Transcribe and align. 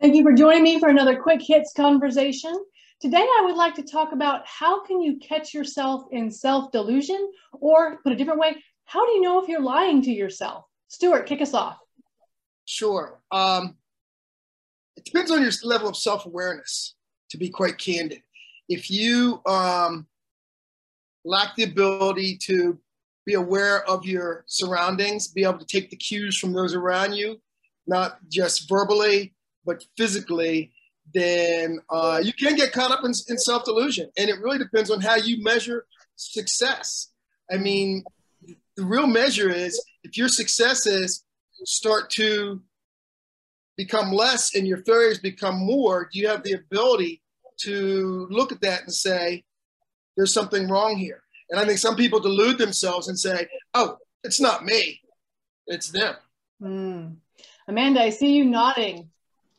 Thank 0.00 0.16
you 0.16 0.22
for 0.22 0.32
joining 0.32 0.64
me 0.64 0.80
for 0.80 0.88
another 0.88 1.20
quick 1.20 1.40
hits 1.40 1.72
conversation. 1.72 2.52
Today, 3.00 3.22
I 3.22 3.42
would 3.44 3.56
like 3.56 3.74
to 3.76 3.82
talk 3.82 4.12
about 4.12 4.42
how 4.44 4.84
can 4.84 5.00
you 5.00 5.18
catch 5.18 5.54
yourself 5.54 6.04
in 6.10 6.30
self-delusion, 6.30 7.30
or 7.52 7.98
put 8.02 8.12
a 8.12 8.16
different 8.16 8.40
way, 8.40 8.56
how 8.86 9.06
do 9.06 9.12
you 9.12 9.20
know 9.20 9.40
if 9.42 9.48
you're 9.48 9.62
lying 9.62 10.02
to 10.02 10.10
yourself? 10.10 10.64
Stewart, 10.88 11.26
kick 11.26 11.40
us 11.40 11.54
off. 11.54 11.78
Sure. 12.64 13.20
Um, 13.30 13.76
it 14.96 15.04
depends 15.04 15.30
on 15.30 15.42
your 15.42 15.52
level 15.62 15.88
of 15.88 15.96
self-awareness, 15.96 16.94
to 17.30 17.38
be 17.38 17.48
quite 17.48 17.78
candid. 17.78 18.22
If 18.68 18.90
you 18.90 19.42
um, 19.46 20.06
lack 21.24 21.54
the 21.56 21.64
ability 21.64 22.38
to 22.44 22.78
be 23.26 23.34
aware 23.34 23.88
of 23.88 24.04
your 24.04 24.44
surroundings, 24.46 25.28
be 25.28 25.44
able 25.44 25.58
to 25.58 25.66
take 25.66 25.90
the 25.90 25.96
cues 25.96 26.38
from 26.38 26.52
those 26.52 26.74
around 26.74 27.14
you, 27.14 27.40
not 27.86 28.18
just 28.28 28.68
verbally, 28.68 29.33
but 29.64 29.84
physically, 29.96 30.72
then 31.12 31.80
uh, 31.90 32.20
you 32.22 32.32
can 32.32 32.56
get 32.56 32.72
caught 32.72 32.90
up 32.90 33.04
in, 33.04 33.12
in 33.28 33.38
self 33.38 33.64
delusion. 33.64 34.10
And 34.16 34.28
it 34.28 34.40
really 34.40 34.58
depends 34.58 34.90
on 34.90 35.00
how 35.00 35.16
you 35.16 35.42
measure 35.42 35.86
success. 36.16 37.10
I 37.50 37.56
mean, 37.56 38.04
the 38.76 38.84
real 38.84 39.06
measure 39.06 39.50
is 39.50 39.82
if 40.02 40.16
your 40.16 40.28
successes 40.28 41.24
start 41.64 42.10
to 42.10 42.60
become 43.76 44.12
less 44.12 44.54
and 44.54 44.66
your 44.66 44.78
failures 44.78 45.18
become 45.18 45.58
more, 45.58 46.08
do 46.12 46.18
you 46.18 46.28
have 46.28 46.42
the 46.42 46.52
ability 46.52 47.22
to 47.60 48.26
look 48.30 48.52
at 48.52 48.60
that 48.60 48.82
and 48.82 48.92
say, 48.92 49.44
there's 50.16 50.32
something 50.32 50.68
wrong 50.68 50.96
here? 50.96 51.22
And 51.50 51.60
I 51.60 51.64
think 51.64 51.78
some 51.78 51.96
people 51.96 52.20
delude 52.20 52.58
themselves 52.58 53.08
and 53.08 53.18
say, 53.18 53.48
oh, 53.74 53.98
it's 54.22 54.40
not 54.40 54.64
me, 54.64 55.00
it's 55.66 55.90
them. 55.90 56.14
Mm. 56.62 57.16
Amanda, 57.68 58.02
I 58.02 58.10
see 58.10 58.32
you 58.32 58.44
nodding. 58.44 59.10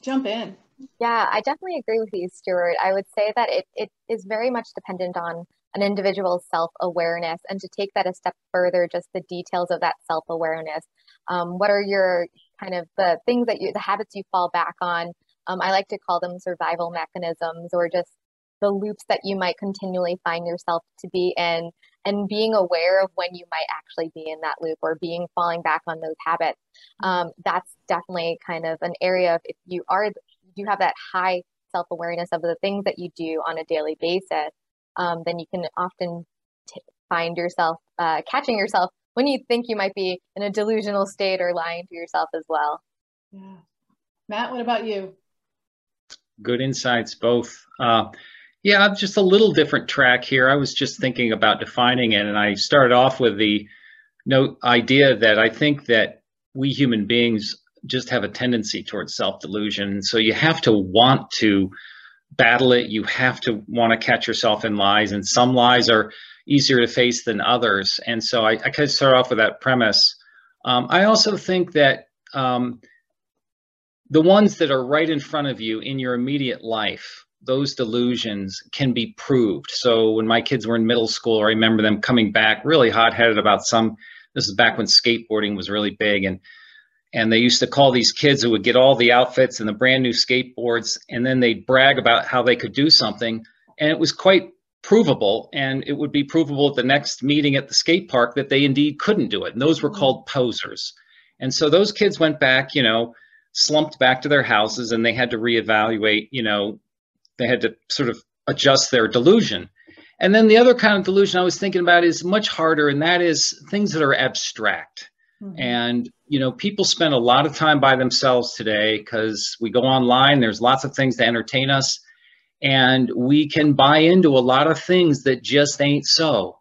Jump 0.05 0.27
in. 0.27 0.55
Yeah, 0.99 1.25
I 1.31 1.41
definitely 1.41 1.79
agree 1.79 1.99
with 1.99 2.09
you, 2.13 2.29
Stewart. 2.31 2.75
I 2.83 2.93
would 2.93 3.05
say 3.17 3.33
that 3.35 3.49
it, 3.49 3.65
it 3.73 3.89
is 4.07 4.23
very 4.29 4.51
much 4.51 4.67
dependent 4.75 5.17
on 5.17 5.45
an 5.73 5.81
individual's 5.81 6.45
self 6.53 6.69
awareness 6.79 7.41
and 7.49 7.59
to 7.59 7.67
take 7.75 7.89
that 7.95 8.05
a 8.05 8.13
step 8.13 8.35
further, 8.53 8.87
just 8.91 9.07
the 9.15 9.23
details 9.27 9.71
of 9.71 9.79
that 9.81 9.95
self 10.05 10.23
awareness. 10.29 10.85
Um, 11.27 11.57
what 11.57 11.71
are 11.71 11.81
your 11.81 12.27
kind 12.61 12.75
of 12.75 12.87
the 12.97 13.17
things 13.25 13.47
that 13.47 13.61
you, 13.61 13.73
the 13.73 13.79
habits 13.79 14.13
you 14.13 14.21
fall 14.31 14.51
back 14.53 14.75
on? 14.79 15.07
Um, 15.47 15.59
I 15.59 15.71
like 15.71 15.87
to 15.87 15.97
call 15.97 16.19
them 16.19 16.37
survival 16.37 16.91
mechanisms 16.91 17.71
or 17.73 17.89
just 17.89 18.11
the 18.61 18.69
loops 18.69 19.05
that 19.09 19.21
you 19.23 19.35
might 19.35 19.57
continually 19.57 20.19
find 20.23 20.45
yourself 20.45 20.83
to 20.99 21.09
be 21.11 21.33
in 21.35 21.71
and 22.05 22.27
being 22.27 22.53
aware 22.53 23.01
of 23.01 23.09
when 23.15 23.33
you 23.33 23.45
might 23.51 23.65
actually 23.69 24.11
be 24.13 24.29
in 24.29 24.39
that 24.41 24.55
loop 24.61 24.77
or 24.81 24.97
being 25.01 25.27
falling 25.35 25.61
back 25.61 25.81
on 25.87 25.99
those 25.99 26.15
habits 26.25 26.59
um, 27.03 27.31
that's 27.43 27.71
definitely 27.87 28.37
kind 28.45 28.65
of 28.65 28.77
an 28.81 28.93
area 29.01 29.35
of 29.35 29.41
if 29.45 29.55
you 29.65 29.83
are 29.89 30.11
you 30.55 30.65
have 30.67 30.79
that 30.79 30.93
high 31.13 31.41
self-awareness 31.71 32.29
of 32.31 32.41
the 32.41 32.55
things 32.61 32.85
that 32.85 32.97
you 32.97 33.09
do 33.15 33.41
on 33.47 33.57
a 33.57 33.63
daily 33.65 33.97
basis 33.99 34.51
um, 34.95 35.23
then 35.25 35.39
you 35.39 35.45
can 35.53 35.65
often 35.77 36.25
t- 36.67 36.81
find 37.09 37.37
yourself 37.37 37.77
uh, 37.99 38.21
catching 38.29 38.57
yourself 38.57 38.91
when 39.15 39.27
you 39.27 39.39
think 39.47 39.65
you 39.67 39.75
might 39.75 39.95
be 39.95 40.21
in 40.35 40.43
a 40.43 40.51
delusional 40.51 41.05
state 41.05 41.41
or 41.41 41.53
lying 41.53 41.85
to 41.89 41.95
yourself 41.95 42.29
as 42.35 42.43
well. 42.47 42.81
Yeah. 43.31 43.57
Matt 44.29 44.51
what 44.51 44.61
about 44.61 44.85
you? 44.85 45.13
Good 46.41 46.61
insights 46.61 47.15
both. 47.15 47.65
Uh, 47.79 48.09
yeah, 48.65 48.91
just 48.95 49.15
a 49.15 49.21
little 49.21 49.53
different 49.53 49.87
track 49.87 50.25
here. 50.25 50.49
I 50.49 50.55
was 50.55 50.73
just 50.73 50.99
thinking 50.99 51.31
about 51.31 51.59
defining 51.59 52.13
it, 52.13 52.25
and 52.25 52.35
I 52.35 52.55
started 52.55 52.95
off 52.95 53.19
with 53.19 53.37
the 53.37 53.67
note 54.25 54.57
idea 54.63 55.15
that 55.17 55.37
I 55.37 55.49
think 55.49 55.85
that 55.85 56.23
we 56.55 56.69
human 56.69 57.05
beings 57.05 57.53
just 57.85 58.09
have 58.09 58.23
a 58.23 58.27
tendency 58.27 58.81
towards 58.81 59.15
self-delusion. 59.15 60.01
So 60.01 60.17
you 60.17 60.33
have 60.33 60.61
to 60.61 60.71
want 60.71 61.29
to 61.37 61.69
battle 62.31 62.71
it. 62.71 62.87
You 62.89 63.03
have 63.03 63.39
to 63.41 63.61
want 63.67 63.91
to 63.93 64.03
catch 64.03 64.27
yourself 64.27 64.65
in 64.65 64.77
lies, 64.77 65.11
and 65.11 65.23
some 65.23 65.53
lies 65.53 65.87
are 65.87 66.11
easier 66.47 66.79
to 66.79 66.87
face 66.87 67.23
than 67.23 67.41
others. 67.41 67.99
And 68.07 68.23
so 68.23 68.41
I, 68.41 68.53
I 68.53 68.71
kind 68.71 68.79
of 68.79 68.91
start 68.91 69.15
off 69.15 69.29
with 69.29 69.37
that 69.37 69.61
premise. 69.61 70.15
Um, 70.65 70.87
I 70.89 71.03
also 71.03 71.37
think 71.37 71.73
that 71.73 72.05
um, 72.33 72.81
the 74.09 74.23
ones 74.23 74.57
that 74.57 74.71
are 74.71 74.83
right 74.83 75.07
in 75.07 75.19
front 75.19 75.49
of 75.49 75.61
you 75.61 75.81
in 75.81 75.99
your 75.99 76.15
immediate 76.15 76.63
life 76.63 77.24
those 77.45 77.75
delusions 77.75 78.61
can 78.71 78.93
be 78.93 79.13
proved. 79.17 79.69
So 79.71 80.11
when 80.11 80.27
my 80.27 80.41
kids 80.41 80.65
were 80.65 80.75
in 80.75 80.85
middle 80.85 81.07
school, 81.07 81.41
I 81.41 81.47
remember 81.47 81.83
them 81.83 82.01
coming 82.01 82.31
back 82.31 82.63
really 82.65 82.89
hot-headed 82.89 83.37
about 83.37 83.65
some. 83.65 83.95
This 84.33 84.47
is 84.47 84.55
back 84.55 84.77
when 84.77 84.87
skateboarding 84.87 85.55
was 85.55 85.69
really 85.69 85.91
big, 85.91 86.23
and 86.25 86.39
and 87.13 87.31
they 87.31 87.37
used 87.37 87.61
to 87.61 87.67
call 87.67 87.91
these 87.91 88.11
kids 88.11 88.43
who 88.43 88.51
would 88.51 88.63
get 88.63 88.75
all 88.75 88.95
the 88.95 89.13
outfits 89.13 89.59
and 89.59 89.69
the 89.69 89.73
brand 89.73 90.03
new 90.03 90.09
skateboards, 90.09 90.97
and 91.09 91.25
then 91.25 91.39
they'd 91.39 91.65
brag 91.65 91.97
about 91.97 92.25
how 92.25 92.43
they 92.43 92.57
could 92.57 92.73
do 92.73 92.89
something, 92.89 93.45
and 93.79 93.89
it 93.89 93.99
was 93.99 94.11
quite 94.11 94.51
provable, 94.81 95.49
and 95.53 95.83
it 95.87 95.93
would 95.93 96.11
be 96.11 96.23
provable 96.23 96.69
at 96.69 96.75
the 96.75 96.83
next 96.83 97.23
meeting 97.23 97.55
at 97.55 97.67
the 97.67 97.73
skate 97.73 98.09
park 98.09 98.35
that 98.35 98.49
they 98.49 98.65
indeed 98.65 98.99
couldn't 98.99 99.29
do 99.29 99.45
it, 99.45 99.53
and 99.53 99.61
those 99.61 99.81
were 99.81 99.89
mm-hmm. 99.89 99.99
called 99.99 100.25
posers. 100.25 100.93
And 101.39 101.53
so 101.53 101.69
those 101.69 101.91
kids 101.91 102.19
went 102.19 102.39
back, 102.39 102.75
you 102.75 102.83
know, 102.83 103.15
slumped 103.53 103.97
back 103.97 104.21
to 104.21 104.29
their 104.29 104.43
houses, 104.43 104.91
and 104.91 105.05
they 105.05 105.13
had 105.13 105.31
to 105.31 105.37
reevaluate, 105.37 106.27
you 106.31 106.43
know, 106.43 106.79
they 107.37 107.47
had 107.47 107.61
to 107.61 107.75
sort 107.89 108.09
of 108.09 108.23
adjust 108.47 108.91
their 108.91 109.07
delusion. 109.07 109.69
And 110.19 110.33
then 110.33 110.47
the 110.47 110.57
other 110.57 110.73
kind 110.73 110.97
of 110.97 111.03
delusion 111.03 111.39
I 111.39 111.43
was 111.43 111.57
thinking 111.57 111.81
about 111.81 112.03
is 112.03 112.23
much 112.23 112.47
harder, 112.47 112.87
and 112.87 113.01
that 113.01 113.21
is 113.21 113.61
things 113.69 113.91
that 113.91 114.01
are 114.01 114.15
abstract. 114.15 115.09
Mm-hmm. 115.43 115.59
And 115.59 116.09
you 116.27 116.39
know, 116.39 116.51
people 116.51 116.85
spend 116.85 117.13
a 117.13 117.19
lot 117.19 117.45
of 117.45 117.55
time 117.55 117.79
by 117.79 117.95
themselves 117.95 118.55
today 118.55 118.97
because 118.97 119.57
we 119.59 119.69
go 119.69 119.81
online. 119.81 120.39
There's 120.39 120.61
lots 120.61 120.83
of 120.83 120.95
things 120.95 121.17
to 121.17 121.25
entertain 121.25 121.69
us, 121.69 121.99
and 122.61 123.11
we 123.15 123.49
can 123.49 123.73
buy 123.73 123.99
into 123.99 124.29
a 124.29 124.39
lot 124.39 124.71
of 124.71 124.79
things 124.79 125.23
that 125.23 125.43
just 125.43 125.81
ain't 125.81 126.05
so, 126.05 126.59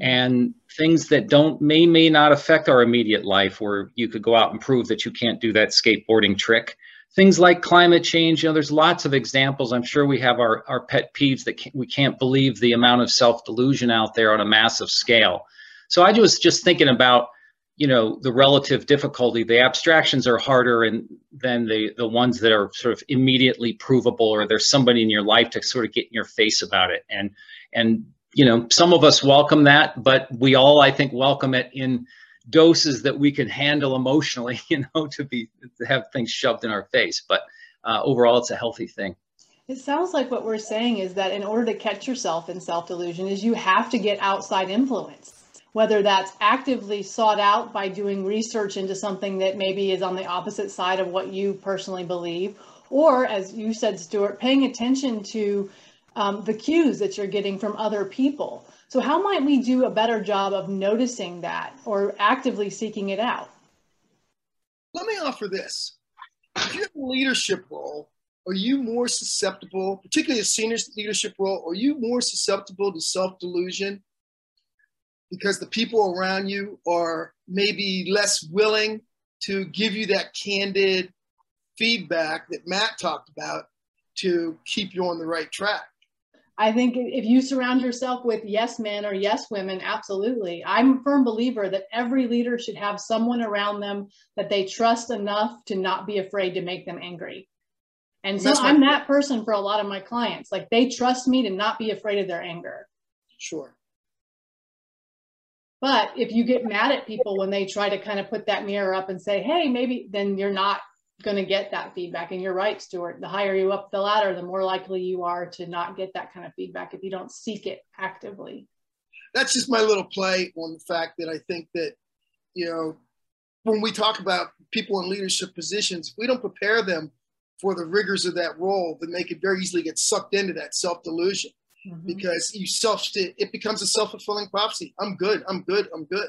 and 0.00 0.54
things 0.76 1.08
that 1.08 1.28
don't 1.28 1.62
may 1.62 1.86
may 1.86 2.10
not 2.10 2.32
affect 2.32 2.68
our 2.68 2.82
immediate 2.82 3.24
life. 3.24 3.60
Where 3.60 3.92
you 3.94 4.08
could 4.08 4.22
go 4.22 4.34
out 4.34 4.50
and 4.50 4.60
prove 4.60 4.88
that 4.88 5.04
you 5.04 5.12
can't 5.12 5.40
do 5.40 5.52
that 5.52 5.68
skateboarding 5.68 6.36
trick, 6.36 6.76
things 7.16 7.38
like 7.38 7.62
climate 7.62 8.04
change 8.04 8.42
you 8.42 8.48
know 8.48 8.52
there's 8.52 8.70
lots 8.70 9.04
of 9.04 9.14
examples. 9.14 9.72
I'm 9.72 9.82
sure 9.82 10.06
we 10.06 10.20
have 10.20 10.38
our, 10.38 10.64
our 10.68 10.84
pet 10.84 11.12
peeves 11.14 11.44
that 11.44 11.56
can, 11.56 11.72
we 11.74 11.86
can't 11.86 12.18
believe 12.18 12.60
the 12.60 12.72
amount 12.72 13.02
of 13.02 13.10
self-delusion 13.10 13.90
out 13.90 14.14
there 14.14 14.32
on 14.32 14.40
a 14.40 14.44
massive 14.44 14.90
scale. 14.90 15.46
So 15.88 16.02
i 16.02 16.12
was 16.12 16.38
just 16.38 16.62
thinking 16.62 16.88
about 16.88 17.28
you 17.76 17.86
know 17.86 18.18
the 18.22 18.32
relative 18.32 18.86
difficulty. 18.86 19.42
The 19.42 19.60
abstractions 19.60 20.26
are 20.26 20.38
harder 20.38 20.84
and 20.84 21.08
than 21.32 21.66
the 21.66 21.92
the 21.96 22.06
ones 22.06 22.40
that 22.40 22.52
are 22.52 22.70
sort 22.74 22.92
of 22.92 23.02
immediately 23.08 23.72
provable 23.72 24.28
or 24.28 24.46
there's 24.46 24.70
somebody 24.70 25.02
in 25.02 25.10
your 25.10 25.22
life 25.22 25.50
to 25.50 25.62
sort 25.62 25.86
of 25.86 25.92
get 25.92 26.06
in 26.06 26.12
your 26.12 26.24
face 26.24 26.62
about 26.62 26.90
it. 26.90 27.04
And 27.10 27.30
and 27.72 28.06
you 28.36 28.44
know 28.44 28.66
some 28.70 28.92
of 28.92 29.02
us 29.02 29.24
welcome 29.24 29.64
that 29.64 30.02
but 30.02 30.28
we 30.38 30.54
all 30.54 30.82
i 30.82 30.90
think 30.90 31.10
welcome 31.12 31.54
it 31.54 31.70
in 31.72 32.06
doses 32.48 33.02
that 33.02 33.18
we 33.18 33.32
can 33.32 33.48
handle 33.48 33.96
emotionally, 33.96 34.60
you 34.68 34.84
know, 34.94 35.06
to 35.08 35.24
be 35.24 35.48
to 35.78 35.84
have 35.86 36.10
things 36.12 36.30
shoved 36.30 36.64
in 36.64 36.70
our 36.70 36.84
face. 36.84 37.22
But 37.26 37.42
uh, 37.84 38.00
overall, 38.02 38.38
it's 38.38 38.50
a 38.50 38.56
healthy 38.56 38.86
thing. 38.86 39.16
It 39.68 39.78
sounds 39.78 40.12
like 40.12 40.30
what 40.30 40.44
we're 40.44 40.58
saying 40.58 40.98
is 40.98 41.14
that 41.14 41.32
in 41.32 41.42
order 41.42 41.64
to 41.66 41.74
catch 41.74 42.06
yourself 42.06 42.48
in 42.48 42.60
self 42.60 42.86
delusion, 42.86 43.26
is 43.26 43.44
you 43.44 43.54
have 43.54 43.90
to 43.90 43.98
get 43.98 44.18
outside 44.20 44.70
influence. 44.70 45.32
Whether 45.72 46.02
that's 46.02 46.32
actively 46.40 47.02
sought 47.02 47.38
out 47.38 47.72
by 47.72 47.88
doing 47.88 48.24
research 48.24 48.78
into 48.78 48.94
something 48.94 49.38
that 49.38 49.58
maybe 49.58 49.90
is 49.90 50.00
on 50.00 50.16
the 50.16 50.24
opposite 50.24 50.70
side 50.70 51.00
of 51.00 51.08
what 51.08 51.32
you 51.32 51.52
personally 51.52 52.04
believe, 52.04 52.56
or 52.88 53.26
as 53.26 53.52
you 53.52 53.74
said, 53.74 53.98
Stewart, 53.98 54.38
paying 54.38 54.64
attention 54.64 55.22
to 55.32 55.70
um, 56.16 56.42
the 56.44 56.54
cues 56.54 56.98
that 56.98 57.16
you're 57.16 57.26
getting 57.26 57.58
from 57.58 57.76
other 57.76 58.04
people. 58.04 58.66
So 58.88 59.00
how 59.00 59.22
might 59.22 59.44
we 59.44 59.62
do 59.62 59.84
a 59.84 59.90
better 59.90 60.20
job 60.20 60.54
of 60.54 60.68
noticing 60.68 61.42
that 61.42 61.78
or 61.84 62.14
actively 62.18 62.70
seeking 62.70 63.10
it 63.10 63.20
out? 63.20 63.50
Let 64.94 65.06
me 65.06 65.18
offer 65.18 65.46
this. 65.46 65.98
If 66.56 66.74
you 66.74 66.80
have 66.80 66.90
a 66.96 67.06
leadership 67.06 67.66
role, 67.70 68.10
are 68.46 68.54
you 68.54 68.82
more 68.82 69.08
susceptible, 69.08 69.98
particularly 69.98 70.40
a 70.40 70.44
senior 70.44 70.78
leadership 70.96 71.34
role, 71.38 71.64
are 71.68 71.74
you 71.74 72.00
more 72.00 72.20
susceptible 72.20 72.92
to 72.92 73.00
self-delusion 73.00 74.02
because 75.30 75.58
the 75.58 75.66
people 75.66 76.14
around 76.16 76.48
you 76.48 76.78
are 76.88 77.34
maybe 77.46 78.08
less 78.10 78.42
willing 78.44 79.02
to 79.42 79.66
give 79.66 79.94
you 79.94 80.06
that 80.06 80.34
candid 80.34 81.12
feedback 81.76 82.48
that 82.48 82.66
Matt 82.66 82.92
talked 82.98 83.28
about 83.28 83.64
to 84.18 84.56
keep 84.64 84.94
you 84.94 85.04
on 85.04 85.18
the 85.18 85.26
right 85.26 85.50
track? 85.52 85.82
I 86.58 86.72
think 86.72 86.94
if 86.96 87.24
you 87.24 87.42
surround 87.42 87.82
yourself 87.82 88.24
with 88.24 88.44
yes 88.44 88.78
men 88.78 89.04
or 89.04 89.12
yes 89.12 89.50
women, 89.50 89.80
absolutely. 89.82 90.64
I'm 90.64 90.98
a 90.98 91.02
firm 91.02 91.22
believer 91.22 91.68
that 91.68 91.84
every 91.92 92.26
leader 92.28 92.58
should 92.58 92.76
have 92.76 92.98
someone 92.98 93.42
around 93.42 93.80
them 93.80 94.08
that 94.36 94.48
they 94.48 94.64
trust 94.64 95.10
enough 95.10 95.64
to 95.66 95.76
not 95.76 96.06
be 96.06 96.18
afraid 96.18 96.54
to 96.54 96.62
make 96.62 96.86
them 96.86 96.98
angry. 97.00 97.48
And 98.24 98.40
so 98.40 98.54
I'm 98.56 98.80
that 98.80 99.06
person 99.06 99.44
for 99.44 99.52
a 99.52 99.60
lot 99.60 99.80
of 99.80 99.86
my 99.86 100.00
clients. 100.00 100.50
Like 100.50 100.68
they 100.70 100.88
trust 100.88 101.28
me 101.28 101.42
to 101.42 101.50
not 101.50 101.78
be 101.78 101.90
afraid 101.90 102.18
of 102.18 102.26
their 102.26 102.42
anger. 102.42 102.88
Sure. 103.38 103.76
But 105.80 106.12
if 106.16 106.32
you 106.32 106.44
get 106.44 106.64
mad 106.64 106.90
at 106.90 107.06
people 107.06 107.36
when 107.36 107.50
they 107.50 107.66
try 107.66 107.90
to 107.90 107.98
kind 107.98 108.18
of 108.18 108.30
put 108.30 108.46
that 108.46 108.64
mirror 108.64 108.94
up 108.94 109.10
and 109.10 109.20
say, 109.20 109.42
hey, 109.42 109.68
maybe 109.68 110.08
then 110.10 110.38
you're 110.38 110.52
not 110.52 110.80
going 111.22 111.36
to 111.36 111.44
get 111.44 111.70
that 111.70 111.94
feedback. 111.94 112.30
And 112.32 112.42
you're 112.42 112.52
right, 112.52 112.80
Stewart. 112.80 113.20
The 113.20 113.28
higher 113.28 113.54
you 113.54 113.72
up 113.72 113.90
the 113.90 114.00
ladder, 114.00 114.34
the 114.34 114.42
more 114.42 114.64
likely 114.64 115.02
you 115.02 115.24
are 115.24 115.46
to 115.50 115.66
not 115.66 115.96
get 115.96 116.12
that 116.14 116.32
kind 116.32 116.46
of 116.46 116.52
feedback 116.54 116.94
if 116.94 117.02
you 117.02 117.10
don't 117.10 117.30
seek 117.30 117.66
it 117.66 117.80
actively. 117.98 118.68
That's 119.34 119.52
just 119.52 119.70
my 119.70 119.80
little 119.80 120.04
play 120.04 120.52
on 120.56 120.74
the 120.74 120.80
fact 120.80 121.14
that 121.18 121.28
I 121.28 121.38
think 121.46 121.68
that, 121.74 121.94
you 122.54 122.66
know, 122.66 122.96
when 123.64 123.80
we 123.80 123.92
talk 123.92 124.20
about 124.20 124.48
people 124.70 125.00
in 125.02 125.10
leadership 125.10 125.54
positions, 125.54 126.14
we 126.16 126.26
don't 126.26 126.40
prepare 126.40 126.82
them 126.82 127.10
for 127.60 127.74
the 127.74 127.84
rigors 127.84 128.26
of 128.26 128.34
that 128.34 128.58
role, 128.58 128.98
then 129.00 129.10
they 129.10 129.24
could 129.24 129.40
very 129.40 129.60
easily 129.60 129.82
get 129.82 129.98
sucked 129.98 130.34
into 130.34 130.52
that 130.54 130.74
self 130.74 131.02
delusion 131.02 131.50
mm-hmm. 131.86 132.06
because 132.06 132.52
you 132.54 132.66
self 132.66 133.02
it 133.14 133.52
becomes 133.52 133.82
a 133.82 133.86
self 133.86 134.10
fulfilling 134.10 134.48
prophecy. 134.48 134.94
I'm 135.00 135.16
good. 135.16 135.42
I'm 135.48 135.62
good. 135.62 135.88
I'm 135.94 136.04
good. 136.04 136.28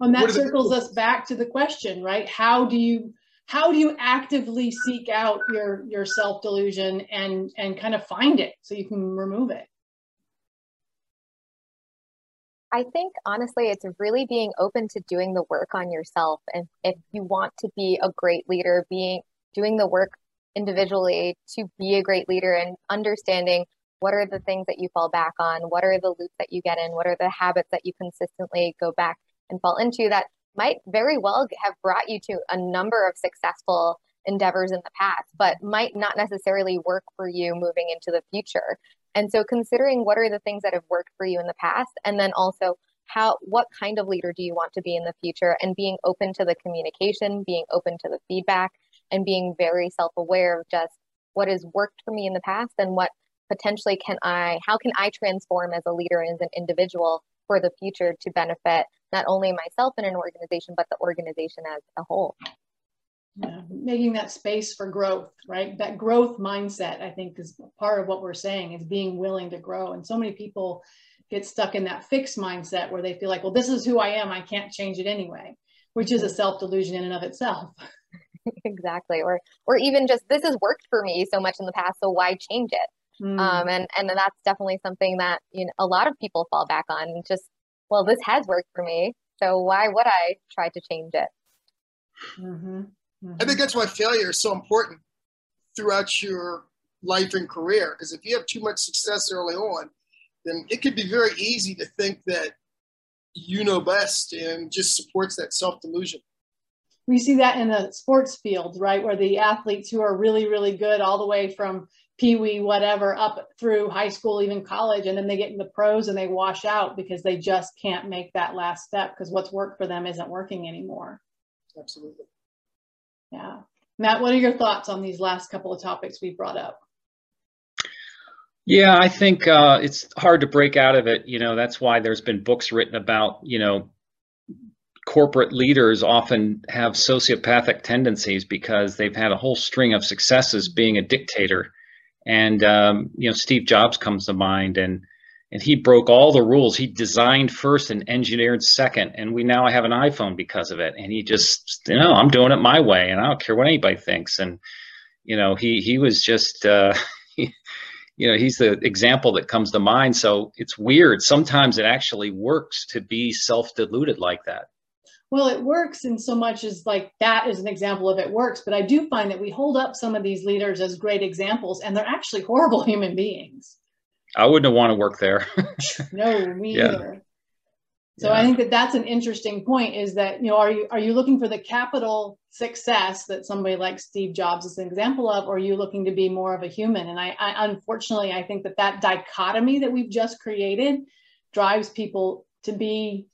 And 0.00 0.14
that 0.14 0.30
circles 0.30 0.72
us 0.72 0.88
back 0.92 1.26
to 1.28 1.34
the 1.34 1.46
question, 1.46 2.02
right? 2.02 2.28
How 2.28 2.66
do 2.66 2.76
you 2.76 3.14
how 3.48 3.72
do 3.72 3.78
you 3.78 3.96
actively 3.98 4.70
seek 4.70 5.08
out 5.08 5.40
your 5.50 5.82
your 5.88 6.04
self 6.04 6.42
delusion 6.42 7.00
and 7.10 7.50
and 7.56 7.80
kind 7.80 7.94
of 7.94 8.06
find 8.06 8.40
it 8.40 8.54
so 8.60 8.74
you 8.74 8.84
can 8.84 9.16
remove 9.16 9.50
it? 9.50 9.66
I 12.70 12.84
think 12.92 13.14
honestly, 13.24 13.70
it's 13.70 13.86
really 13.98 14.26
being 14.28 14.52
open 14.58 14.86
to 14.88 15.00
doing 15.08 15.32
the 15.32 15.44
work 15.48 15.70
on 15.74 15.90
yourself. 15.90 16.42
And 16.52 16.68
if 16.84 16.96
you 17.12 17.24
want 17.24 17.54
to 17.60 17.70
be 17.74 17.98
a 18.02 18.10
great 18.14 18.46
leader, 18.50 18.86
being 18.90 19.22
doing 19.54 19.78
the 19.78 19.86
work 19.86 20.10
individually 20.54 21.34
to 21.56 21.64
be 21.78 21.94
a 21.94 22.02
great 22.02 22.28
leader 22.28 22.52
and 22.52 22.76
understanding 22.90 23.64
what 24.00 24.12
are 24.12 24.26
the 24.30 24.40
things 24.40 24.66
that 24.66 24.78
you 24.78 24.90
fall 24.92 25.08
back 25.08 25.32
on, 25.40 25.62
what 25.62 25.84
are 25.84 25.98
the 25.98 26.14
loops 26.18 26.34
that 26.38 26.52
you 26.52 26.60
get 26.60 26.76
in, 26.76 26.92
what 26.92 27.06
are 27.06 27.16
the 27.18 27.30
habits 27.30 27.70
that 27.72 27.80
you 27.84 27.94
consistently 27.98 28.76
go 28.78 28.92
back 28.92 29.16
and 29.48 29.58
fall 29.62 29.78
into 29.78 30.10
that 30.10 30.26
might 30.56 30.76
very 30.86 31.18
well 31.18 31.46
have 31.62 31.74
brought 31.82 32.08
you 32.08 32.18
to 32.20 32.40
a 32.50 32.56
number 32.56 33.06
of 33.08 33.16
successful 33.16 34.00
endeavors 34.26 34.70
in 34.72 34.80
the 34.84 34.90
past, 34.98 35.28
but 35.38 35.62
might 35.62 35.96
not 35.96 36.16
necessarily 36.16 36.78
work 36.84 37.04
for 37.16 37.28
you 37.28 37.54
moving 37.54 37.88
into 37.90 38.10
the 38.10 38.22
future. 38.30 38.78
And 39.14 39.30
so 39.30 39.42
considering 39.42 40.04
what 40.04 40.18
are 40.18 40.28
the 40.28 40.40
things 40.40 40.62
that 40.62 40.74
have 40.74 40.84
worked 40.90 41.10
for 41.16 41.26
you 41.26 41.40
in 41.40 41.46
the 41.46 41.54
past, 41.58 41.90
and 42.04 42.20
then 42.20 42.32
also 42.34 42.76
how 43.06 43.38
what 43.40 43.66
kind 43.78 43.98
of 43.98 44.06
leader 44.06 44.34
do 44.36 44.42
you 44.42 44.54
want 44.54 44.72
to 44.74 44.82
be 44.82 44.94
in 44.94 45.04
the 45.04 45.14
future 45.20 45.56
and 45.62 45.74
being 45.74 45.96
open 46.04 46.32
to 46.34 46.44
the 46.44 46.54
communication, 46.56 47.42
being 47.46 47.64
open 47.72 47.96
to 48.04 48.08
the 48.08 48.18
feedback, 48.28 48.72
and 49.10 49.24
being 49.24 49.54
very 49.56 49.90
self-aware 49.90 50.60
of 50.60 50.66
just 50.70 50.92
what 51.32 51.48
has 51.48 51.64
worked 51.72 52.02
for 52.04 52.12
me 52.12 52.26
in 52.26 52.34
the 52.34 52.40
past 52.40 52.72
and 52.78 52.94
what 52.94 53.10
potentially 53.50 53.96
can 53.96 54.18
I 54.22 54.58
how 54.66 54.76
can 54.76 54.92
I 54.96 55.10
transform 55.10 55.72
as 55.72 55.82
a 55.86 55.92
leader 55.92 56.20
and 56.20 56.34
as 56.34 56.40
an 56.40 56.48
individual 56.56 57.24
for 57.46 57.60
the 57.60 57.70
future 57.78 58.14
to 58.20 58.30
benefit 58.30 58.86
not 59.12 59.24
only 59.28 59.52
myself 59.52 59.94
in 59.98 60.04
an 60.04 60.14
organization 60.14 60.74
but 60.76 60.86
the 60.90 60.96
organization 61.00 61.64
as 61.74 61.82
a 61.98 62.02
whole. 62.04 62.36
Yeah, 63.36 63.60
making 63.70 64.14
that 64.14 64.32
space 64.32 64.74
for 64.74 64.90
growth 64.90 65.30
right? 65.46 65.78
That 65.78 65.98
growth 65.98 66.38
mindset 66.38 67.00
i 67.00 67.10
think 67.10 67.38
is 67.38 67.60
part 67.78 68.00
of 68.00 68.08
what 68.08 68.22
we're 68.22 68.34
saying 68.34 68.72
is 68.72 68.84
being 68.84 69.18
willing 69.18 69.50
to 69.50 69.58
grow. 69.58 69.92
And 69.92 70.06
so 70.06 70.18
many 70.18 70.32
people 70.32 70.82
get 71.30 71.46
stuck 71.46 71.74
in 71.74 71.84
that 71.84 72.04
fixed 72.04 72.38
mindset 72.38 72.90
where 72.90 73.02
they 73.02 73.14
feel 73.14 73.28
like 73.28 73.42
well 73.42 73.52
this 73.52 73.68
is 73.68 73.84
who 73.84 73.98
i 73.98 74.08
am 74.08 74.30
i 74.30 74.40
can't 74.40 74.72
change 74.72 74.98
it 74.98 75.06
anyway 75.06 75.54
which 75.98 76.12
is 76.12 76.22
a 76.22 76.28
self 76.28 76.60
delusion 76.60 76.94
in 76.94 77.04
and 77.04 77.12
of 77.12 77.22
itself. 77.22 77.70
Exactly. 78.64 79.20
Or 79.20 79.40
or 79.66 79.76
even 79.76 80.06
just 80.06 80.22
this 80.30 80.42
has 80.42 80.56
worked 80.62 80.86
for 80.88 81.02
me 81.02 81.26
so 81.30 81.38
much 81.38 81.56
in 81.60 81.66
the 81.66 81.72
past 81.72 81.98
so 82.02 82.08
why 82.08 82.34
change 82.50 82.70
it? 82.72 83.22
Mm. 83.22 83.38
um 83.38 83.68
and 83.68 83.86
and 83.98 84.08
that's 84.08 84.38
definitely 84.42 84.78
something 84.86 85.18
that 85.18 85.40
you 85.52 85.66
know 85.66 85.72
a 85.78 85.86
lot 85.86 86.06
of 86.06 86.14
people 86.18 86.46
fall 86.50 86.64
back 86.66 86.86
on 86.88 87.22
just 87.26 87.42
well 87.90 88.04
this 88.04 88.18
has 88.22 88.46
worked 88.46 88.68
for 88.74 88.84
me 88.84 89.14
so 89.42 89.58
why 89.58 89.88
would 89.88 90.06
i 90.06 90.36
try 90.50 90.68
to 90.68 90.80
change 90.90 91.12
it 91.14 91.28
mm-hmm. 92.38 92.82
Mm-hmm. 93.24 93.34
I 93.40 93.44
think 93.44 93.58
that's 93.58 93.74
why 93.74 93.86
failure 93.86 94.30
is 94.30 94.40
so 94.40 94.52
important 94.52 95.00
throughout 95.76 96.22
your 96.22 96.64
life 97.02 97.34
and 97.34 97.48
career. 97.48 97.94
Because 97.96 98.12
if 98.12 98.24
you 98.24 98.36
have 98.36 98.46
too 98.46 98.60
much 98.60 98.78
success 98.78 99.32
early 99.32 99.54
on, 99.54 99.90
then 100.44 100.66
it 100.68 100.82
could 100.82 100.94
be 100.94 101.08
very 101.08 101.30
easy 101.36 101.74
to 101.76 101.86
think 101.98 102.20
that 102.26 102.54
you 103.34 103.64
know 103.64 103.80
best 103.80 104.32
and 104.32 104.70
just 104.70 104.96
supports 104.96 105.36
that 105.36 105.52
self 105.52 105.80
delusion. 105.80 106.20
We 107.08 107.18
see 107.18 107.36
that 107.36 107.56
in 107.56 107.68
the 107.68 107.90
sports 107.90 108.36
field, 108.36 108.76
right? 108.78 109.02
Where 109.02 109.16
the 109.16 109.38
athletes 109.38 109.90
who 109.90 110.02
are 110.02 110.14
really, 110.14 110.46
really 110.46 110.76
good 110.76 111.00
all 111.00 111.16
the 111.16 111.26
way 111.26 111.48
from 111.48 111.88
pee 112.18 112.36
wee, 112.36 112.60
whatever, 112.60 113.16
up 113.16 113.48
through 113.58 113.88
high 113.88 114.10
school, 114.10 114.42
even 114.42 114.62
college, 114.62 115.06
and 115.06 115.16
then 115.16 115.26
they 115.26 115.38
get 115.38 115.50
in 115.50 115.56
the 115.56 115.70
pros 115.72 116.08
and 116.08 116.18
they 116.18 116.26
wash 116.26 116.66
out 116.66 116.96
because 116.96 117.22
they 117.22 117.38
just 117.38 117.72
can't 117.80 118.10
make 118.10 118.30
that 118.34 118.54
last 118.54 118.84
step 118.84 119.12
because 119.12 119.32
what's 119.32 119.50
worked 119.50 119.78
for 119.78 119.86
them 119.86 120.06
isn't 120.06 120.28
working 120.28 120.68
anymore. 120.68 121.18
Absolutely. 121.78 122.26
Yeah. 123.32 123.60
Matt, 123.98 124.20
what 124.20 124.34
are 124.34 124.38
your 124.38 124.58
thoughts 124.58 124.90
on 124.90 125.00
these 125.00 125.18
last 125.18 125.50
couple 125.50 125.72
of 125.72 125.82
topics 125.82 126.20
we 126.20 126.34
brought 126.34 126.58
up? 126.58 126.78
Yeah, 128.66 128.98
I 129.00 129.08
think 129.08 129.48
uh, 129.48 129.78
it's 129.82 130.06
hard 130.18 130.42
to 130.42 130.46
break 130.46 130.76
out 130.76 130.94
of 130.94 131.06
it. 131.06 131.26
You 131.26 131.38
know, 131.38 131.56
that's 131.56 131.80
why 131.80 132.00
there's 132.00 132.20
been 132.20 132.44
books 132.44 132.70
written 132.70 132.96
about, 132.96 133.40
you 133.42 133.58
know, 133.58 133.88
corporate 135.08 135.54
leaders 135.54 136.02
often 136.02 136.60
have 136.68 136.92
sociopathic 136.92 137.82
tendencies 137.82 138.44
because 138.44 138.96
they've 138.96 139.16
had 139.16 139.32
a 139.32 139.38
whole 139.38 139.56
string 139.56 139.94
of 139.94 140.04
successes 140.04 140.68
being 140.68 140.98
a 140.98 141.02
dictator. 141.02 141.72
And, 142.26 142.62
um, 142.62 143.08
you 143.16 143.30
know, 143.30 143.34
Steve 143.34 143.66
Jobs 143.66 143.96
comes 143.96 144.26
to 144.26 144.34
mind. 144.34 144.76
And, 144.76 145.00
and 145.50 145.62
he 145.62 145.76
broke 145.76 146.10
all 146.10 146.30
the 146.30 146.42
rules. 146.42 146.76
He 146.76 146.86
designed 146.86 147.50
first 147.50 147.90
and 147.90 148.04
engineered 148.06 148.62
second, 148.62 149.12
and 149.14 149.32
we 149.32 149.44
now 149.44 149.66
have 149.66 149.84
an 149.84 149.92
iPhone 149.92 150.36
because 150.36 150.70
of 150.70 150.78
it. 150.78 150.92
And 150.98 151.10
he 151.10 151.22
just, 151.22 151.80
you 151.88 151.98
know, 151.98 152.12
I'm 152.12 152.28
doing 152.28 152.52
it 152.52 152.56
my 152.56 152.80
way, 152.80 153.08
and 153.10 153.18
I 153.18 153.28
don't 153.28 153.40
care 153.40 153.56
what 153.56 153.66
anybody 153.66 153.96
thinks. 153.96 154.38
And 154.38 154.58
you 155.24 155.38
know, 155.38 155.54
he 155.54 155.80
he 155.80 155.96
was 155.96 156.22
just, 156.22 156.66
uh, 156.66 156.92
you 157.38 157.48
know, 158.18 158.36
he's 158.36 158.58
the 158.58 158.72
example 158.82 159.32
that 159.32 159.48
comes 159.48 159.70
to 159.70 159.78
mind. 159.78 160.18
So 160.18 160.52
it's 160.56 160.76
weird. 160.76 161.22
Sometimes 161.22 161.78
it 161.78 161.86
actually 161.86 162.30
works 162.30 162.86
to 162.88 163.00
be 163.00 163.32
self-deluded 163.32 164.18
like 164.18 164.44
that. 164.44 164.66
Well, 165.30 165.48
it 165.48 165.62
works 165.62 166.04
in 166.04 166.18
so 166.18 166.34
much 166.34 166.64
as 166.64 166.84
like 166.86 167.12
that 167.20 167.48
is 167.48 167.58
an 167.58 167.68
example 167.68 168.08
of 168.08 168.18
it 168.18 168.30
works. 168.30 168.62
But 168.64 168.74
I 168.74 168.82
do 168.82 169.08
find 169.08 169.30
that 169.30 169.40
we 169.40 169.50
hold 169.50 169.76
up 169.76 169.94
some 169.94 170.14
of 170.14 170.22
these 170.22 170.44
leaders 170.44 170.80
as 170.80 170.96
great 170.96 171.22
examples, 171.22 171.82
and 171.82 171.96
they're 171.96 172.06
actually 172.06 172.42
horrible 172.42 172.82
human 172.84 173.14
beings. 173.14 173.76
I 174.36 174.46
wouldn't 174.46 174.74
want 174.74 174.90
to 174.90 174.94
work 174.94 175.18
there. 175.18 175.46
no, 176.12 176.46
me 176.54 176.76
yeah. 176.76 176.92
either. 176.92 177.22
So 178.18 178.28
yeah. 178.28 178.40
I 178.40 178.42
think 178.42 178.58
that 178.58 178.70
that's 178.70 178.96
an 178.96 179.04
interesting 179.04 179.64
point 179.64 179.94
is 179.94 180.16
that, 180.16 180.42
you 180.42 180.48
know, 180.48 180.56
are 180.56 180.70
you, 180.70 180.88
are 180.90 180.98
you 180.98 181.14
looking 181.14 181.38
for 181.38 181.46
the 181.46 181.58
capital 181.58 182.36
success 182.50 183.26
that 183.26 183.46
somebody 183.46 183.76
like 183.76 184.00
Steve 184.00 184.34
Jobs 184.34 184.66
is 184.66 184.76
an 184.76 184.88
example 184.88 185.30
of, 185.30 185.46
or 185.46 185.54
are 185.54 185.58
you 185.58 185.76
looking 185.76 186.04
to 186.06 186.10
be 186.10 186.28
more 186.28 186.52
of 186.52 186.64
a 186.64 186.68
human? 186.68 187.08
And 187.08 187.18
I, 187.18 187.36
I 187.38 187.64
unfortunately, 187.66 188.32
I 188.32 188.42
think 188.42 188.64
that 188.64 188.76
that 188.76 189.00
dichotomy 189.00 189.80
that 189.80 189.92
we've 189.92 190.10
just 190.10 190.40
created 190.40 191.02
drives 191.52 191.90
people 191.90 192.44
to 192.64 192.72
be 192.72 193.26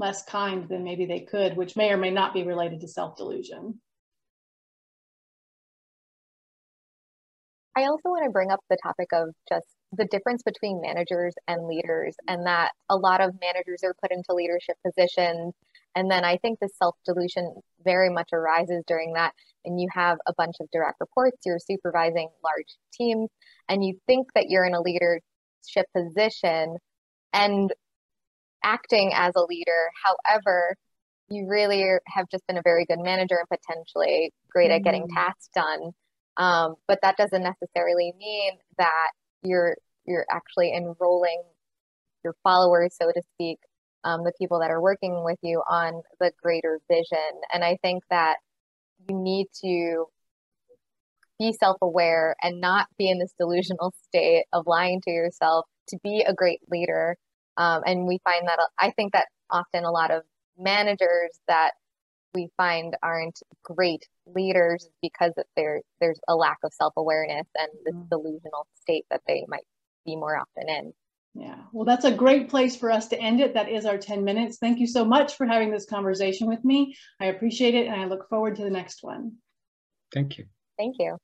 less 0.00 0.24
kind 0.24 0.68
than 0.68 0.82
maybe 0.82 1.06
they 1.06 1.20
could, 1.20 1.56
which 1.56 1.76
may 1.76 1.90
or 1.90 1.96
may 1.96 2.10
not 2.10 2.34
be 2.34 2.42
related 2.42 2.80
to 2.80 2.88
self-delusion. 2.88 3.78
I 7.76 7.82
also 7.84 8.08
want 8.08 8.24
to 8.24 8.30
bring 8.30 8.50
up 8.50 8.60
the 8.68 8.76
topic 8.82 9.08
of 9.12 9.28
just 9.48 9.66
the 9.92 10.04
difference 10.06 10.42
between 10.42 10.80
managers 10.80 11.34
and 11.46 11.68
leaders, 11.68 12.16
and 12.26 12.46
that 12.46 12.72
a 12.88 12.96
lot 12.96 13.20
of 13.20 13.34
managers 13.40 13.84
are 13.84 13.94
put 14.02 14.10
into 14.10 14.34
leadership 14.34 14.76
positions. 14.84 15.54
And 15.94 16.10
then 16.10 16.24
I 16.24 16.36
think 16.38 16.58
the 16.58 16.68
self 16.78 16.96
delusion 17.06 17.54
very 17.84 18.10
much 18.10 18.30
arises 18.32 18.82
during 18.86 19.12
that. 19.14 19.34
And 19.64 19.80
you 19.80 19.88
have 19.92 20.18
a 20.26 20.34
bunch 20.36 20.56
of 20.60 20.70
direct 20.72 21.00
reports, 21.00 21.38
you're 21.44 21.58
supervising 21.58 22.28
large 22.42 22.76
teams, 22.92 23.28
and 23.68 23.84
you 23.84 23.98
think 24.06 24.28
that 24.34 24.46
you're 24.48 24.64
in 24.64 24.74
a 24.74 24.80
leadership 24.80 25.86
position 25.94 26.76
and 27.32 27.72
acting 28.64 29.12
as 29.14 29.32
a 29.36 29.44
leader. 29.48 29.90
However, 30.02 30.76
you 31.28 31.46
really 31.48 31.84
have 32.06 32.26
just 32.30 32.46
been 32.46 32.58
a 32.58 32.62
very 32.62 32.84
good 32.84 32.98
manager 33.00 33.36
and 33.38 33.48
potentially 33.48 34.32
great 34.50 34.70
at 34.70 34.82
getting 34.82 35.02
mm-hmm. 35.02 35.16
tasks 35.16 35.48
done. 35.54 35.92
Um, 36.36 36.74
but 36.88 36.98
that 37.02 37.16
doesn't 37.16 37.42
necessarily 37.42 38.12
mean 38.18 38.52
that 38.78 39.10
you're 39.42 39.76
you're 40.06 40.26
actually 40.30 40.72
enrolling 40.74 41.42
your 42.24 42.34
followers, 42.42 42.96
so 43.00 43.10
to 43.12 43.22
speak, 43.34 43.58
um, 44.04 44.24
the 44.24 44.32
people 44.38 44.60
that 44.60 44.70
are 44.70 44.80
working 44.80 45.22
with 45.24 45.38
you 45.42 45.62
on 45.68 46.02
the 46.18 46.32
greater 46.42 46.80
vision. 46.90 47.40
And 47.52 47.62
I 47.62 47.78
think 47.82 48.02
that 48.10 48.36
you 49.08 49.16
need 49.16 49.46
to 49.62 50.06
be 51.38 51.52
self-aware 51.52 52.36
and 52.42 52.60
not 52.60 52.86
be 52.98 53.10
in 53.10 53.18
this 53.18 53.32
delusional 53.38 53.94
state 54.08 54.44
of 54.52 54.66
lying 54.66 55.00
to 55.02 55.10
yourself 55.10 55.66
to 55.88 55.98
be 56.02 56.24
a 56.26 56.34
great 56.34 56.60
leader. 56.70 57.16
Um, 57.60 57.82
and 57.84 58.06
we 58.06 58.18
find 58.24 58.48
that 58.48 58.58
I 58.78 58.90
think 58.92 59.12
that 59.12 59.26
often 59.50 59.84
a 59.84 59.90
lot 59.90 60.10
of 60.10 60.22
managers 60.58 61.38
that 61.46 61.72
we 62.34 62.48
find 62.56 62.96
aren't 63.02 63.38
great 63.62 64.06
leaders 64.26 64.88
because 65.02 65.32
there 65.56 65.82
there's 66.00 66.20
a 66.26 66.34
lack 66.34 66.56
of 66.64 66.72
self-awareness 66.72 67.46
and 67.58 67.68
this 67.84 67.94
mm. 67.94 68.08
delusional 68.08 68.66
state 68.80 69.04
that 69.10 69.20
they 69.26 69.44
might 69.46 69.66
be 70.06 70.16
more 70.16 70.38
often 70.38 70.68
in. 70.68 70.92
Yeah, 71.34 71.58
well, 71.72 71.84
that's 71.84 72.06
a 72.06 72.10
great 72.10 72.48
place 72.48 72.76
for 72.76 72.90
us 72.90 73.08
to 73.08 73.20
end 73.20 73.40
it. 73.40 73.52
That 73.54 73.68
is 73.68 73.84
our 73.84 73.98
10 73.98 74.24
minutes. 74.24 74.56
Thank 74.58 74.80
you 74.80 74.86
so 74.86 75.04
much 75.04 75.34
for 75.36 75.46
having 75.46 75.70
this 75.70 75.84
conversation 75.84 76.48
with 76.48 76.64
me. 76.64 76.96
I 77.20 77.26
appreciate 77.26 77.74
it 77.74 77.88
and 77.88 78.00
I 78.00 78.06
look 78.06 78.28
forward 78.30 78.56
to 78.56 78.64
the 78.64 78.70
next 78.70 79.02
one. 79.02 79.32
Thank 80.14 80.38
you. 80.38 80.46
Thank 80.78 80.96
you. 80.98 81.18